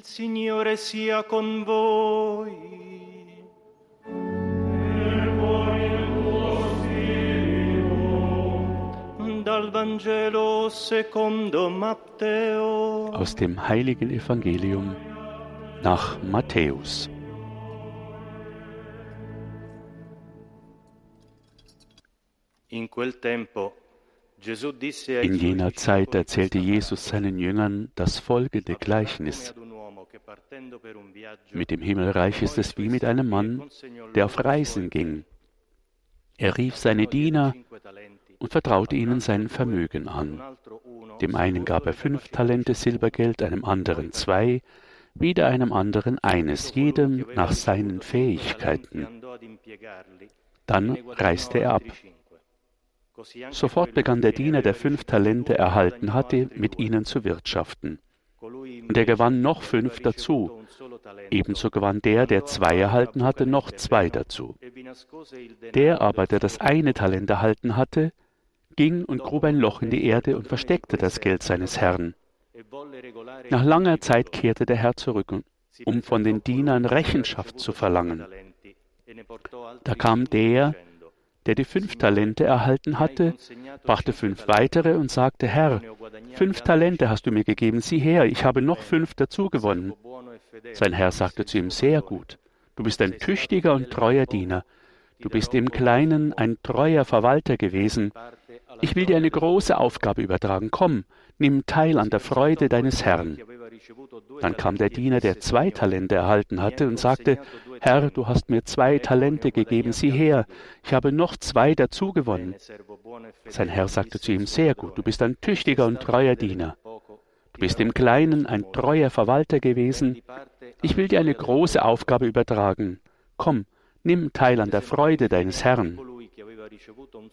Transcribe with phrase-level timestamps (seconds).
[0.00, 2.54] Il Signore sia con voi.
[9.42, 13.10] Dal Vangelo secondo Matteo.
[13.12, 14.96] Aus dem heiligen Evangelium
[15.82, 17.10] nach Matthäus.
[22.68, 23.74] In quel tempo
[24.42, 29.54] in jener Zeit erzählte Jesus seinen Jüngern das folgende Gleichnis.
[31.52, 33.68] Mit dem Himmelreich ist es wie mit einem Mann,
[34.14, 35.24] der auf Reisen ging.
[36.38, 37.54] Er rief seine Diener
[38.38, 40.40] und vertraute ihnen sein Vermögen an.
[41.20, 44.62] Dem einen gab er fünf Talente Silbergeld, einem anderen zwei,
[45.14, 49.22] wieder einem anderen eines, jedem nach seinen Fähigkeiten.
[50.66, 51.82] Dann reiste er ab.
[53.50, 57.98] Sofort begann der Diener, der fünf Talente erhalten hatte, mit ihnen zu wirtschaften.
[58.40, 60.64] Und er gewann noch fünf dazu.
[61.30, 64.56] Ebenso gewann der, der zwei erhalten hatte, noch zwei dazu.
[65.74, 68.12] Der aber, der das eine Talent erhalten hatte,
[68.76, 72.14] ging und grub ein Loch in die Erde und versteckte das Geld seines Herrn.
[73.50, 75.34] Nach langer Zeit kehrte der Herr zurück,
[75.84, 78.24] um von den Dienern Rechenschaft zu verlangen.
[79.84, 80.74] Da kam der,
[81.46, 83.34] der die fünf Talente erhalten hatte,
[83.84, 85.80] brachte fünf weitere und sagte, Herr,
[86.34, 89.94] fünf Talente hast du mir gegeben, sieh her, ich habe noch fünf dazugewonnen.
[90.72, 92.38] Sein Herr sagte zu ihm, sehr gut,
[92.76, 94.64] du bist ein tüchtiger und treuer Diener,
[95.20, 98.12] du bist im Kleinen ein treuer Verwalter gewesen,
[98.80, 101.04] ich will dir eine große Aufgabe übertragen, komm,
[101.38, 103.38] nimm teil an der Freude deines Herrn.
[104.40, 107.38] Dann kam der Diener, der zwei Talente erhalten hatte, und sagte,
[107.82, 110.46] Herr, du hast mir zwei Talente gegeben, sieh her,
[110.84, 112.54] ich habe noch zwei dazugewonnen.
[113.46, 116.76] Sein Herr sagte zu ihm, sehr gut, du bist ein tüchtiger und treuer Diener.
[116.84, 120.20] Du bist im Kleinen ein treuer Verwalter gewesen.
[120.82, 123.00] Ich will dir eine große Aufgabe übertragen.
[123.38, 123.64] Komm,
[124.02, 125.98] nimm teil an der Freude deines Herrn.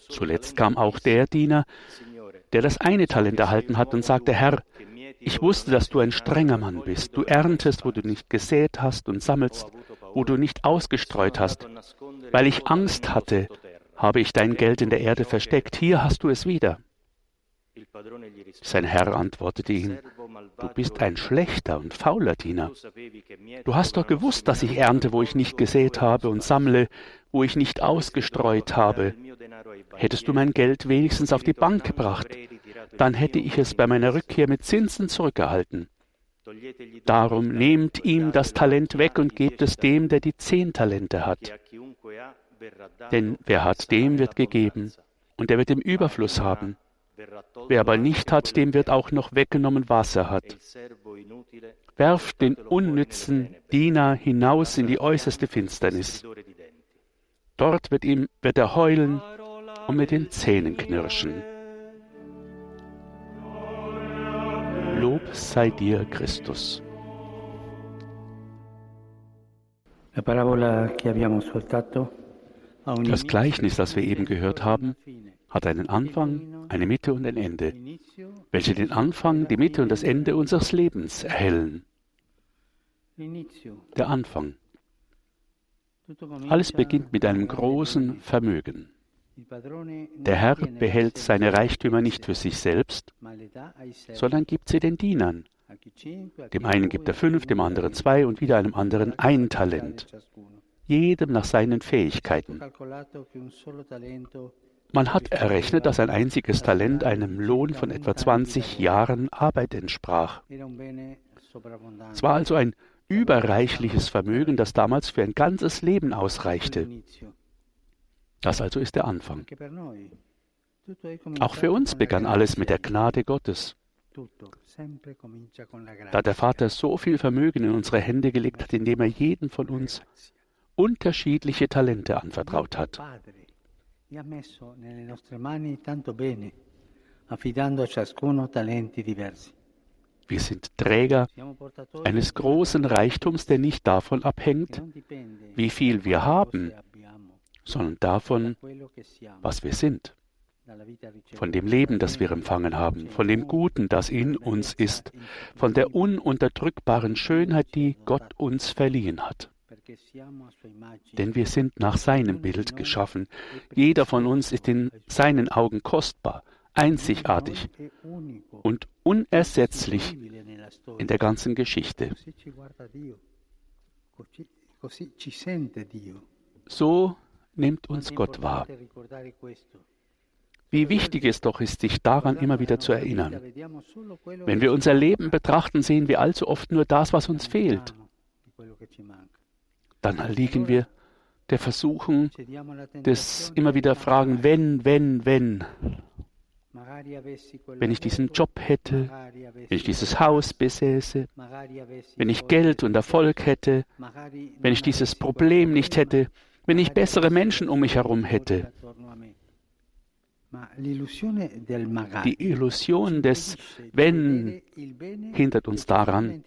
[0.10, 1.66] Zuletzt kam auch der Diener,
[2.54, 4.64] der das eine Talent erhalten hat und sagte, Herr,
[5.28, 7.18] ich wusste, dass du ein strenger Mann bist.
[7.18, 9.68] Du erntest, wo du nicht gesät hast und sammelst,
[10.14, 11.68] wo du nicht ausgestreut hast.
[12.32, 13.50] Weil ich Angst hatte,
[13.98, 15.76] habe ich dein Geld in der Erde versteckt.
[15.76, 16.80] Hier hast du es wieder.
[18.62, 19.98] Sein Herr antwortete ihm,
[20.60, 22.72] du bist ein schlechter und fauler Diener.
[23.66, 26.88] Du hast doch gewusst, dass ich ernte, wo ich nicht gesät habe und sammle,
[27.34, 29.14] wo ich nicht ausgestreut habe.
[29.96, 32.30] Hättest du mein Geld wenigstens auf die Bank gebracht,
[32.98, 35.90] dann hätte ich es bei meiner Rückkehr mit Zinsen zurückgehalten.
[37.06, 41.54] Darum nehmt ihm das Talent weg und gebt es dem, der die zehn Talente hat.
[43.12, 44.92] Denn wer hat, dem wird gegeben,
[45.36, 46.78] und er wird im Überfluss haben.
[47.68, 50.58] Wer aber nicht hat, dem wird auch noch weggenommen, was er hat.
[51.96, 56.24] Werft den unnützen Diener hinaus in die äußerste Finsternis.
[57.58, 59.20] Dort wird, ihm, wird er heulen
[59.88, 61.42] und mit den Zähnen knirschen.
[65.00, 66.82] Lob sei dir, Christus.
[73.04, 74.96] Das Gleichnis, das wir eben gehört haben,
[75.50, 77.74] hat einen Anfang, eine Mitte und ein Ende,
[78.52, 81.86] welche den Anfang, die Mitte und das Ende unseres Lebens erhellen.
[83.18, 84.56] Der Anfang.
[86.50, 88.90] Alles beginnt mit einem großen Vermögen.
[90.16, 93.14] Der Herr behält seine Reichtümer nicht für sich selbst,
[94.14, 95.46] sondern gibt sie den Dienern.
[96.54, 100.08] Dem einen gibt er fünf, dem anderen zwei und wieder einem anderen ein Talent,
[100.88, 102.62] jedem nach seinen Fähigkeiten.
[104.94, 110.42] Man hat errechnet, dass ein einziges Talent einem Lohn von etwa 20 Jahren Arbeit entsprach.
[112.12, 112.74] Es war also ein
[113.10, 116.88] überreichliches Vermögen, das damals für ein ganzes Leben ausreichte.
[118.48, 119.46] Das also ist der Anfang.
[121.42, 123.76] Auch für uns begann alles mit der Gnade Gottes.
[126.14, 129.68] Da der Vater so viel Vermögen in unsere Hände gelegt hat, indem er jeden von
[129.68, 130.02] uns
[130.78, 133.02] unterschiedliche Talente anvertraut hat.
[140.30, 141.28] Wir sind Träger
[142.06, 144.82] eines großen Reichtums, der nicht davon abhängt,
[145.56, 146.72] wie viel wir haben,
[147.68, 148.56] sondern davon,
[149.42, 150.16] was wir sind,
[151.34, 155.12] von dem Leben, das wir empfangen haben, von dem Guten, das in uns ist,
[155.56, 159.50] von der ununterdrückbaren Schönheit, die Gott uns verliehen hat.
[161.14, 163.28] Denn wir sind nach seinem Bild geschaffen.
[163.74, 166.44] Jeder von uns ist in seinen Augen kostbar,
[166.74, 167.70] einzigartig
[168.52, 170.18] und unersetzlich
[170.98, 172.14] in der ganzen Geschichte.
[176.68, 177.16] So
[177.58, 178.68] nimmt uns Gott wahr.
[180.70, 183.40] Wie wichtig es doch ist, sich daran immer wieder zu erinnern.
[184.46, 187.94] Wenn wir unser Leben betrachten, sehen wir allzu oft nur das, was uns fehlt.
[190.02, 190.88] Dann erliegen wir
[191.50, 192.30] der Versuchung
[192.94, 195.64] des immer wieder Fragen, wenn, wenn, wenn.
[197.68, 201.28] Wenn ich diesen Job hätte, wenn ich dieses Haus besäße,
[202.16, 203.86] wenn ich Geld und Erfolg hätte,
[204.60, 206.30] wenn ich dieses Problem nicht hätte,
[206.68, 208.72] wenn ich bessere Menschen um mich herum hätte.
[212.24, 213.58] Die Illusion des
[213.92, 214.62] Wenn
[215.34, 216.44] hindert uns daran,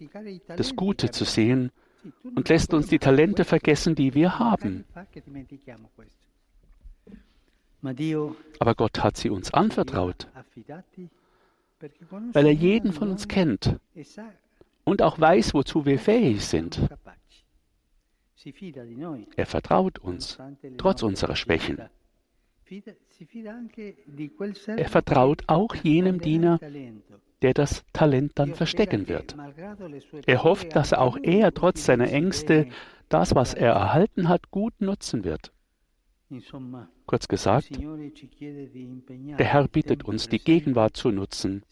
[0.56, 1.70] das Gute zu sehen
[2.34, 4.84] und lässt uns die Talente vergessen, die wir haben.
[8.58, 10.28] Aber Gott hat sie uns anvertraut,
[12.32, 13.78] weil er jeden von uns kennt
[14.84, 16.80] und auch weiß, wozu wir fähig sind.
[19.36, 20.38] Er vertraut uns,
[20.78, 21.78] trotz unserer Schwächen.
[24.76, 26.60] Er vertraut auch jenem Diener,
[27.42, 29.36] der das Talent dann verstecken wird.
[30.26, 32.68] Er hofft, dass auch er trotz seiner Ängste
[33.08, 35.52] das, was er erhalten hat, gut nutzen wird.
[37.06, 37.70] Kurz gesagt,
[39.38, 41.64] der Herr bittet uns, die Gegenwart zu nutzen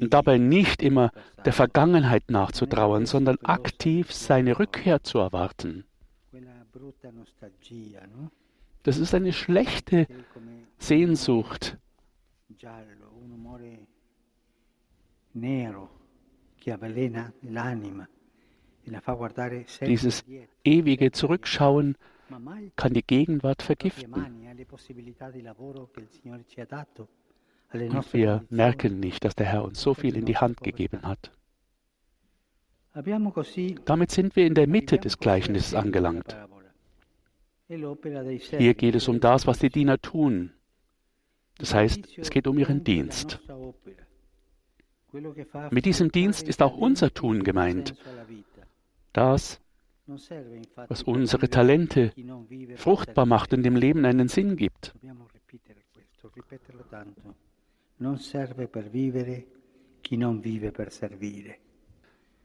[0.00, 1.12] und dabei nicht immer
[1.44, 5.84] der Vergangenheit nachzutrauern, sondern aktiv seine Rückkehr zu erwarten.
[8.82, 10.06] Das ist eine schlechte
[10.78, 11.78] Sehnsucht,
[19.82, 20.24] dieses
[20.64, 21.96] ewige Zurückschauen
[22.76, 24.12] kann die Gegenwart vergiften.
[27.72, 31.30] Und wir merken nicht, dass der Herr uns so viel in die Hand gegeben hat.
[33.84, 36.36] Damit sind wir in der Mitte des Gleichnisses angelangt.
[37.68, 40.52] Hier geht es um das, was die Diener tun.
[41.58, 43.38] Das heißt, es geht um ihren Dienst.
[45.70, 47.94] Mit diesem Dienst ist auch unser Tun gemeint.
[49.12, 49.60] Das,
[50.88, 52.12] was unsere Talente
[52.76, 54.94] fruchtbar macht und dem Leben einen Sinn gibt.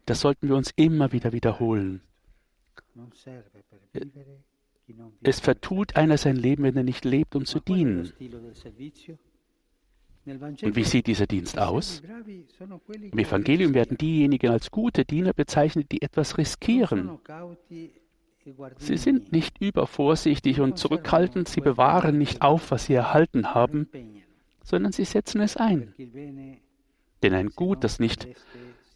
[0.06, 2.02] Das sollten wir uns immer wieder wiederholen.
[5.22, 8.12] Es vertut einer sein Leben, wenn er nicht lebt, um zu dienen.
[10.26, 12.02] Und wie sieht dieser Dienst aus?
[12.88, 17.18] Im Evangelium werden diejenigen als gute Diener bezeichnet, die etwas riskieren.
[18.78, 23.88] Sie sind nicht übervorsichtig und zurückhaltend, sie bewahren nicht auf, was sie erhalten haben,
[24.64, 25.94] sondern sie setzen es ein.
[27.22, 28.26] Denn ein Gut, das nicht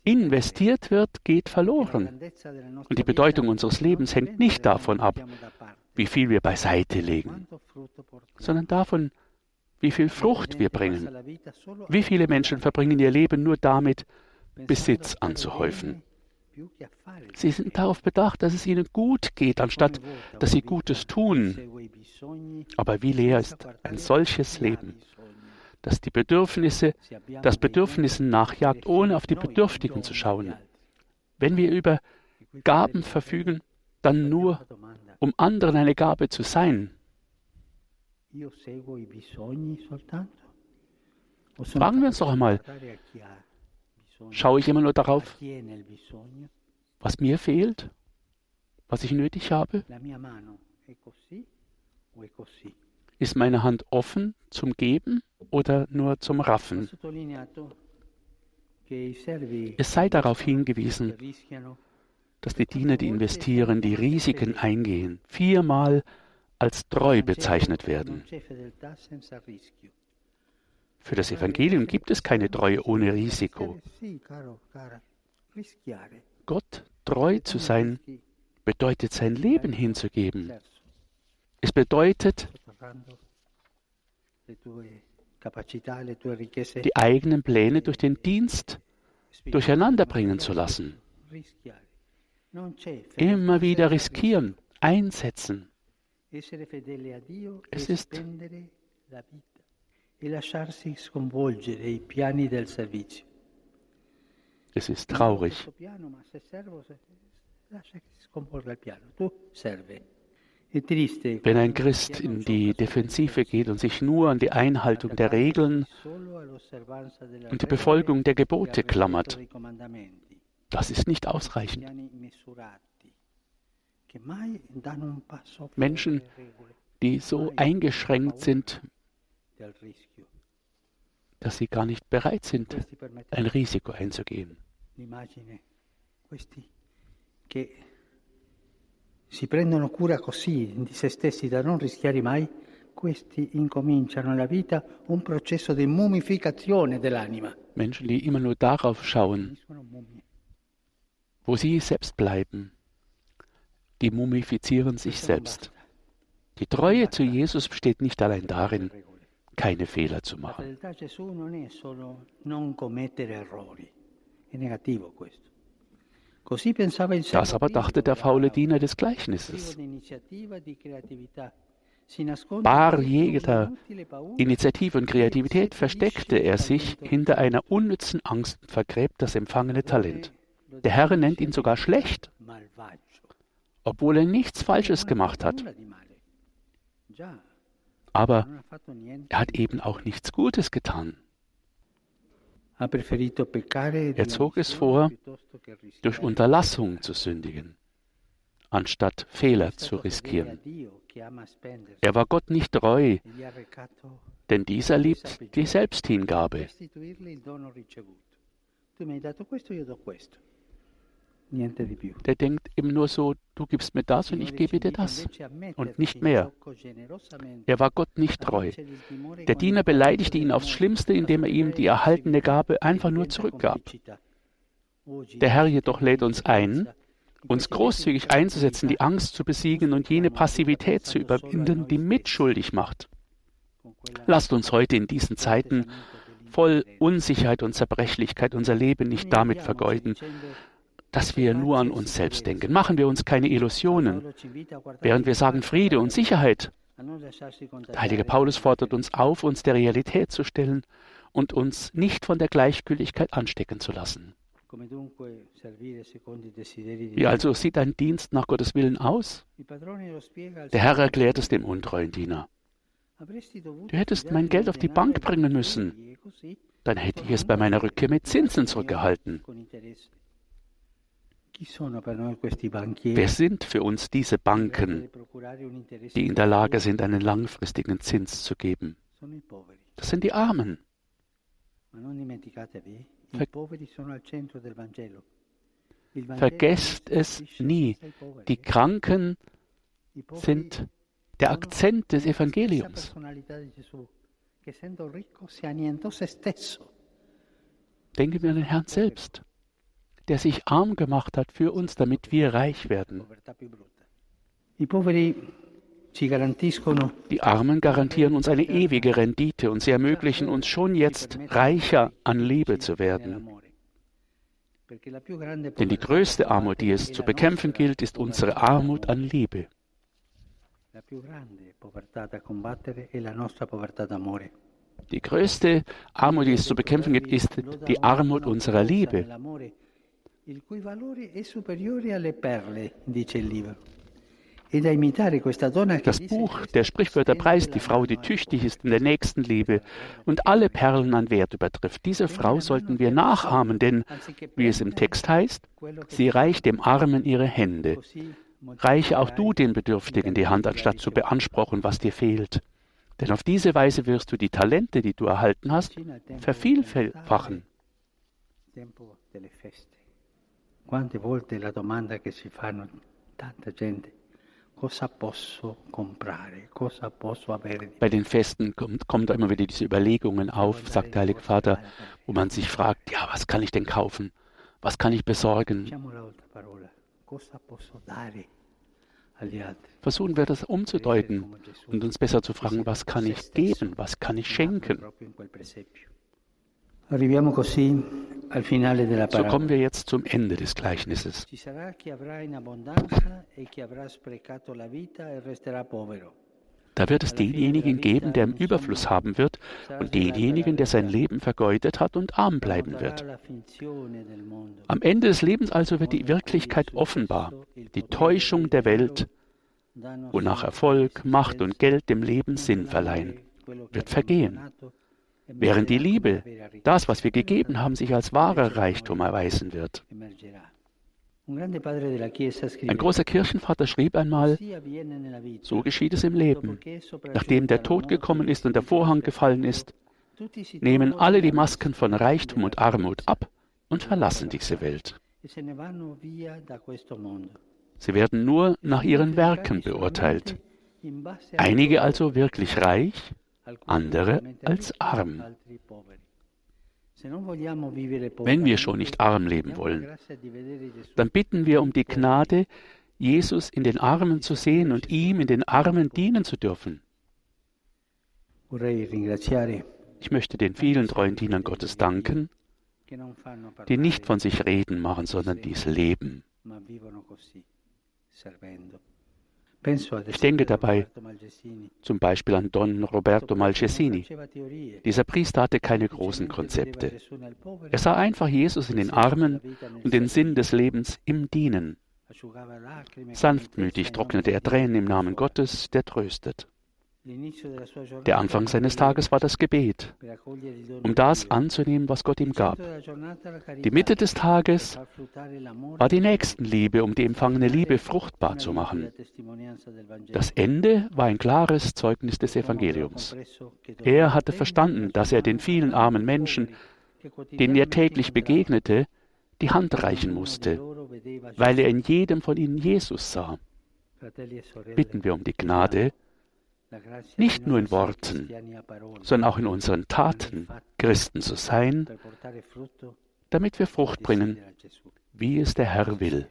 [0.02, 2.20] investiert wird, geht verloren.
[2.88, 5.20] Und die Bedeutung unseres Lebens hängt nicht davon ab,
[5.94, 7.46] wie viel wir beiseite legen,
[8.38, 9.10] sondern davon,
[9.80, 11.08] wie viel Frucht wir bringen.
[11.88, 14.06] Wie viele Menschen verbringen ihr Leben nur damit,
[14.66, 16.02] Besitz anzuhäufen.
[17.34, 20.00] Sie sind darauf bedacht, dass es ihnen gut geht, anstatt
[20.38, 21.90] dass sie Gutes tun.
[22.76, 25.00] Aber wie leer ist ein solches Leben,
[25.82, 26.94] das die Bedürfnisse,
[27.42, 30.54] das Bedürfnissen nachjagt, ohne auf die Bedürftigen zu schauen.
[31.38, 32.00] Wenn wir über
[32.64, 33.60] Gaben verfügen,
[34.02, 34.66] dann nur,
[35.18, 36.90] um anderen eine Gabe zu sein.
[41.62, 42.60] Fragen wir uns doch einmal,
[44.30, 45.36] schaue ich immer nur darauf,
[47.00, 47.90] was mir fehlt,
[48.88, 49.84] was ich nötig habe?
[53.18, 56.88] Ist meine Hand offen zum Geben oder nur zum Raffen?
[59.76, 61.14] Es sei darauf hingewiesen,
[62.40, 66.04] dass die Diener, die investieren, die Risiken eingehen, viermal
[66.60, 68.22] als treu bezeichnet werden.
[71.00, 73.80] Für das Evangelium gibt es keine Treue ohne Risiko.
[76.46, 77.98] Gott treu zu sein
[78.64, 80.52] bedeutet sein Leben hinzugeben.
[81.62, 82.48] Es bedeutet,
[86.84, 88.78] die eigenen Pläne durch den Dienst
[89.46, 91.00] durcheinanderbringen zu lassen.
[93.16, 95.69] Immer wieder riskieren, einsetzen.
[96.32, 98.22] Es ist
[104.74, 105.68] es ist traurig.
[110.72, 115.86] Wenn ein Christ in die Defensive geht und sich nur an die Einhaltung der Regeln
[116.04, 119.38] und die Befolgung der Gebote klammert,
[120.70, 121.90] das ist nicht ausreichend.
[125.76, 126.22] Menschen,
[127.02, 128.80] die so eingeschränkt sind,
[131.38, 132.76] dass sie gar nicht bereit sind,
[133.30, 134.56] ein Risiko einzugehen.
[139.30, 142.48] si prendono cura così di se stessi da non rischiare mai,
[142.92, 147.56] questi incominciano nella vita un processo di mummificazione dell'anima.
[147.74, 149.56] Menschen, die immer nur darauf schauen,
[151.44, 152.72] wo sie selbst bleiben,
[154.00, 155.72] die mumifizieren sich selbst.
[156.58, 158.90] Die Treue zu Jesus besteht nicht allein darin,
[159.56, 160.78] keine Fehler zu machen.
[167.32, 169.76] Das aber dachte der faule Diener des Gleichnisses.
[172.62, 173.72] Bar jeder
[174.36, 180.32] Initiative und Kreativität versteckte er sich hinter einer unnützen Angst und vergräbt das empfangene Talent.
[180.84, 182.32] Der Herr nennt ihn sogar schlecht,
[183.84, 185.64] obwohl er nichts Falsches gemacht hat.
[188.12, 188.62] Aber
[189.28, 191.16] er hat eben auch nichts Gutes getan.
[192.80, 195.10] Er zog es vor,
[196.02, 197.76] durch Unterlassung zu sündigen,
[198.70, 200.58] anstatt Fehler zu riskieren.
[202.00, 203.18] Er war Gott nicht treu,
[204.48, 206.68] denn dieser liebt die Selbsthingabe.
[211.52, 215.26] Der denkt eben nur so, du gibst mir das und ich gebe dir das
[215.76, 216.52] und nicht mehr.
[217.66, 218.70] Er war Gott nicht treu.
[219.48, 223.80] Der Diener beleidigte ihn aufs Schlimmste, indem er ihm die erhaltene Gabe einfach nur zurückgab.
[225.06, 226.88] Der Herr jedoch lädt uns ein,
[227.48, 233.08] uns großzügig einzusetzen, die Angst zu besiegen und jene Passivität zu überwinden, die mitschuldig macht.
[234.26, 235.86] Lasst uns heute in diesen Zeiten
[236.50, 240.14] voll Unsicherheit und Zerbrechlichkeit unser Leben nicht damit vergeuden,
[241.10, 242.72] dass wir nur an uns selbst denken.
[242.72, 244.32] Machen wir uns keine Illusionen.
[245.00, 250.30] Während wir sagen Friede und Sicherheit, der heilige Paulus fordert uns auf, uns der Realität
[250.30, 250.82] zu stellen
[251.32, 254.34] und uns nicht von der Gleichgültigkeit anstecken zu lassen.
[257.12, 259.44] Wie also sieht ein Dienst nach Gottes Willen aus?
[259.58, 262.48] Der Herr erklärt es dem untreuen Diener.
[263.18, 266.16] Du hättest mein Geld auf die Bank bringen müssen.
[266.84, 269.42] Dann hätte ich es bei meiner Rückkehr mit Zinsen zurückgehalten.
[271.60, 275.10] Wer sind für uns diese Banken,
[276.14, 278.96] die in der Lage sind, einen langfristigen Zins zu geben?
[279.96, 280.78] Das sind die Armen.
[283.32, 283.46] Ver
[286.36, 287.96] Vergesst es nie.
[288.48, 289.36] Die Kranken
[290.32, 290.86] sind
[291.40, 293.14] der Akzent des Evangeliums.
[298.18, 299.42] Denken wir an den Herrn selbst
[300.30, 303.24] der sich arm gemacht hat für uns, damit wir reich werden.
[307.30, 312.38] Die Armen garantieren uns eine ewige Rendite und sie ermöglichen uns schon jetzt reicher an
[312.38, 313.48] Liebe zu werden.
[314.88, 319.66] Denn die größte Armut, die es zu bekämpfen gilt, ist unsere Armut an Liebe.
[325.10, 325.82] Die größte
[326.12, 327.56] Armut, die es zu bekämpfen gibt, ist
[327.88, 329.26] die Armut unserer Liebe
[330.50, 333.76] il cui valore è superiore alle perle, dice il libro.
[334.72, 339.80] Das Buch der Sprichwörter preist die Frau, die tüchtig ist in der Nächstenliebe
[340.26, 342.04] und alle Perlen an Wert übertrifft.
[342.04, 344.04] Diese Frau sollten wir nachahmen, denn,
[344.54, 345.66] wie es im Text heißt,
[346.08, 347.98] sie reicht dem Armen ihre Hände.
[348.78, 352.60] Reiche auch du den Bedürftigen die Hand, anstatt zu beanspruchen, was dir fehlt.
[353.20, 355.96] Denn auf diese Weise wirst du die Talente, die du erhalten hast,
[356.38, 357.64] vervielfachen.
[360.90, 362.84] Quante volte la domanda che si fanno
[363.36, 364.12] tanta gente,
[364.74, 367.92] cosa posso comprare, cosa posso avere?
[367.96, 371.80] Bei den Festen kommt, kommt immer wieder diese Überlegungen auf, sagt der Heilige Vater,
[372.26, 374.32] wo man sich fragt, ja, was kann ich denn kaufen?
[374.80, 375.88] Was kann ich besorgen?
[380.02, 381.54] Versuchen wir das umzudeuten
[381.86, 384.98] und uns besser zu fragen, was kann ich geben, was kann ich schenken?
[387.10, 387.16] So
[389.44, 391.46] kommen wir jetzt zum Ende des Gleichnisses.
[391.52, 391.56] E
[396.94, 399.58] da wird es denjenigen geben, der im Überfluss haben wird,
[399.98, 403.24] und denjenigen, der sein Leben vergeudet hat und arm bleiben wird.
[404.88, 407.52] Am Ende des Lebens also wird die Wirklichkeit offenbar,
[407.94, 409.28] die Täuschung der Welt
[409.94, 414.60] wonach Erfolg, Macht und Geld dem Leben Sinn verleihen, wird vergehen,
[415.54, 416.42] während die Liebe,
[416.84, 420.04] das, was wir gegeben haben, sich als wahrer Reichtum erweisen wird.
[421.46, 424.58] Ein großer Kirchenvater schrieb einmal,
[425.62, 426.78] so geschieht es im Leben.
[427.34, 429.94] Nachdem der Tod gekommen ist und der Vorhang gefallen ist,
[430.80, 433.48] nehmen alle die Masken von Reichtum und Armut ab
[433.88, 435.20] und verlassen diese Welt.
[435.42, 435.66] Sie
[438.14, 440.56] werden nur nach ihren Werken beurteilt.
[441.56, 443.32] Einige also wirklich reich,
[443.86, 445.42] andere als arm.
[447.22, 450.08] Wenn wir schon nicht arm leben wollen,
[451.16, 452.66] dann bitten wir um die Gnade,
[453.18, 457.02] Jesus in den Armen zu sehen und ihm in den Armen dienen zu dürfen.
[460.20, 462.48] Ich möchte den vielen treuen Dienern Gottes danken,
[463.88, 466.44] die nicht von sich reden machen, sondern dies leben.
[469.82, 471.06] Ich denke dabei
[472.02, 474.26] zum Beispiel an Don Roberto Malcesini.
[475.04, 477.20] Dieser Priester hatte keine großen Konzepte.
[477.90, 479.60] Er sah einfach Jesus in den Armen
[480.04, 481.96] und den Sinn des Lebens im Dienen.
[483.32, 486.68] Sanftmütig trocknete er Tränen im Namen Gottes, der tröstet.
[487.22, 490.14] Der Anfang seines Tages war das Gebet,
[491.02, 492.78] um das anzunehmen, was Gott ihm gab.
[493.76, 494.98] Die Mitte des Tages
[495.98, 499.12] war die Nächstenliebe, um die empfangene Liebe fruchtbar zu machen.
[500.28, 503.36] Das Ende war ein klares Zeugnis des Evangeliums.
[504.02, 506.68] Er hatte verstanden, dass er den vielen armen Menschen,
[507.52, 509.06] denen er täglich begegnete,
[509.60, 510.80] die Hand reichen musste,
[511.56, 513.58] weil er in jedem von ihnen Jesus sah.
[514.96, 516.12] Bitten wir um die Gnade,
[517.36, 518.48] nicht nur in Worten,
[519.22, 522.08] sondern auch in unseren Taten Christen zu sein,
[523.50, 524.58] damit wir Frucht bringen,
[525.32, 526.48] wie es der Herr will.